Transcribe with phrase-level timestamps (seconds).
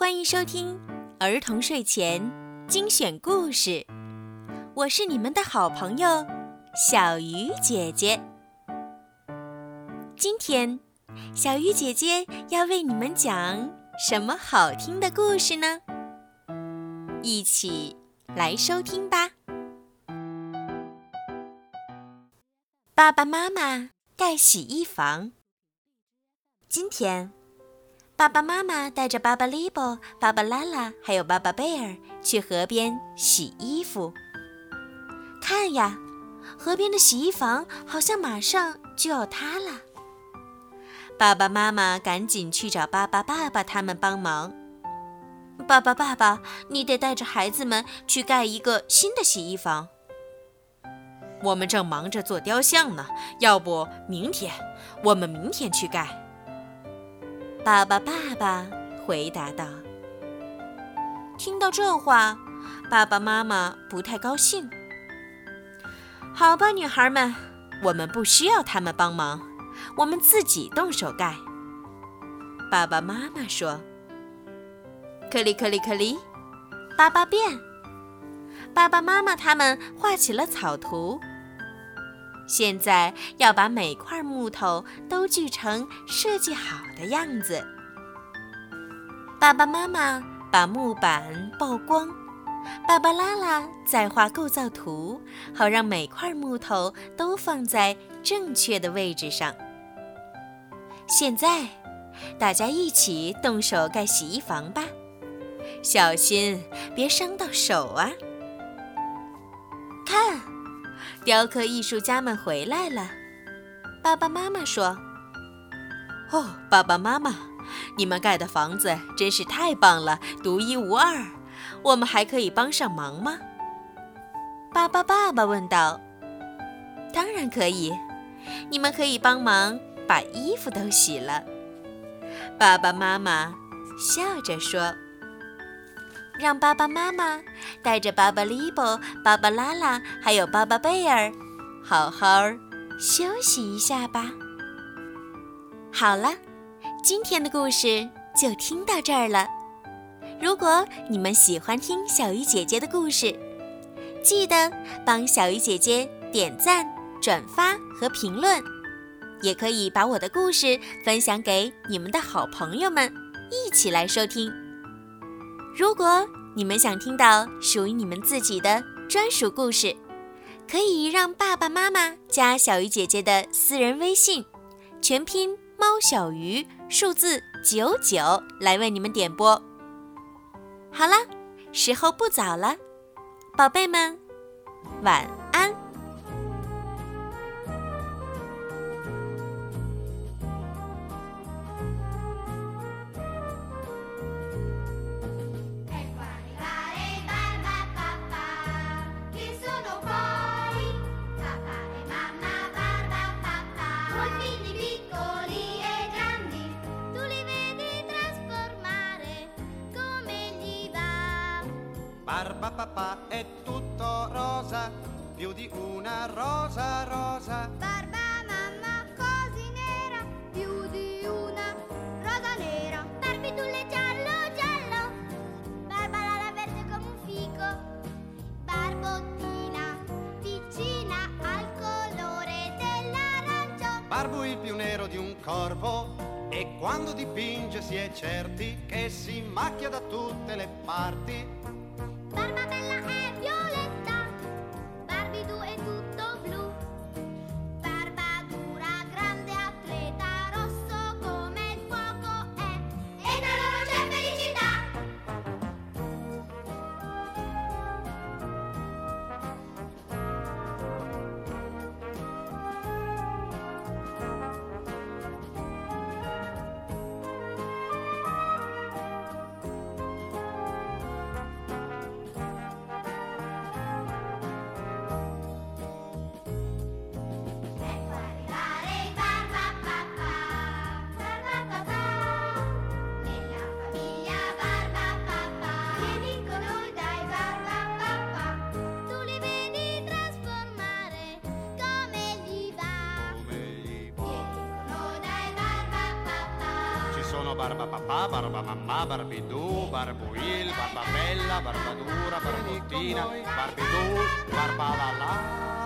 [0.00, 0.80] 欢迎收听
[1.18, 2.32] 儿童睡前
[2.66, 3.86] 精选故事，
[4.72, 6.26] 我是你们的好朋友
[6.74, 8.18] 小鱼姐姐。
[10.16, 10.80] 今天，
[11.34, 15.82] 小鱼姐姐要为你们讲什么好听的故事呢？
[17.22, 17.94] 一起
[18.34, 19.32] 来收听吧。
[22.94, 25.32] 爸爸妈妈盖洗衣房。
[26.70, 27.30] 今天。
[28.20, 34.12] 爸爸妈妈带着巴巴利波、巴巴拉拉还有巴巴贝尔去河边洗衣服。
[35.40, 35.96] 看呀，
[36.58, 39.80] 河边的洗衣房好像马上就要塌了。
[41.18, 44.52] 爸爸妈妈赶紧去找巴巴爸爸他们帮忙。
[45.66, 49.88] 爸爸爸爸，你得带着孩子们去盖一个新的洗衣房。
[51.42, 53.06] 我们正忙着做雕像呢，
[53.38, 54.52] 要不明天？
[55.02, 56.29] 我们明天去盖。
[57.62, 58.66] 爸爸，爸爸
[59.04, 59.66] 回答道
[61.36, 62.38] ：“听到这话，
[62.90, 64.68] 爸爸妈妈不太高兴。
[66.34, 67.34] 好吧，女孩们，
[67.82, 69.42] 我们不需要他们帮忙，
[69.96, 71.36] 我们自己动手盖。”
[72.70, 73.78] 爸爸妈妈说
[75.30, 76.18] ：“克里克里克里，
[76.96, 77.60] 爸爸变。”
[78.72, 81.20] 爸爸妈妈他们画起了草图。
[82.50, 87.64] 现在要把每块木头都锯成设计好的样子。
[89.38, 90.20] 爸爸妈妈
[90.50, 91.22] 把木板
[91.60, 92.08] 曝光，
[92.88, 95.22] 芭芭拉拉再画构造图，
[95.54, 99.54] 好让每块木头都放在正确的位置上。
[101.06, 101.68] 现在，
[102.36, 104.82] 大家一起动手盖洗衣房吧，
[105.84, 106.60] 小心
[106.96, 108.10] 别伤到手啊！
[110.04, 110.49] 看。
[111.22, 113.10] 雕刻艺术家们回来了，
[114.02, 114.96] 爸爸妈妈说
[116.32, 117.34] ：“哦，爸爸妈妈，
[117.98, 121.22] 你们盖的房子真是太棒了，独一无二。
[121.82, 123.38] 我们还可以帮上忙吗？”
[124.72, 126.00] 爸爸爸爸问道。
[127.12, 127.92] “当然可以，
[128.70, 129.78] 你们可以帮忙
[130.08, 131.44] 把衣服都洗了。”
[132.58, 133.52] 爸爸妈妈
[133.98, 134.94] 笑着说。
[136.38, 137.38] 让爸爸妈妈
[137.82, 141.30] 带着巴巴利波、巴巴拉拉还有巴巴贝尔，
[141.84, 142.42] 好好
[142.98, 144.30] 休息一下吧。
[145.92, 146.32] 好了，
[147.02, 148.08] 今天的故事
[148.40, 149.46] 就听到这儿了。
[150.40, 153.34] 如果你们喜欢听小鱼姐姐的故事，
[154.22, 154.72] 记得
[155.04, 156.86] 帮小鱼姐姐点赞、
[157.20, 158.62] 转发和评论，
[159.42, 163.12] 也可以把我的故事分享给你们的好朋友们，
[163.50, 164.69] 一起来收听。
[165.80, 169.96] 如果你们想听到属于你们自己的专属故事，
[170.70, 174.44] 可以让爸爸妈妈加小鱼姐姐的私人微信，
[175.00, 179.54] 全拼猫小鱼数字九九来为你们点播。
[180.92, 181.14] 好了，
[181.72, 182.76] 时候不早了，
[183.56, 184.18] 宝贝们，
[185.02, 185.39] 晚。
[212.40, 214.90] Barba papà è tutto rosa,
[215.36, 217.68] più di una rosa rosa.
[217.76, 218.16] Barba
[218.48, 221.74] mamma così nera, più di una
[222.22, 223.06] rosa nera.
[223.20, 225.12] Barbitulle giallo giallo,
[225.86, 227.68] barba la verde come un fico.
[228.64, 229.98] Barbottina
[230.40, 234.06] vicina al colore dell'arancio.
[234.08, 236.16] Barbo il più nero di un corvo
[236.48, 241.59] e quando dipinge si è certi che si macchia da tutte le parti
[297.50, 304.04] Barbuno, barba papà, barba mamma, barbidù, barbuil, barba bella, barba dura, barbottina, barbidù,
[304.50, 305.79] barba la la.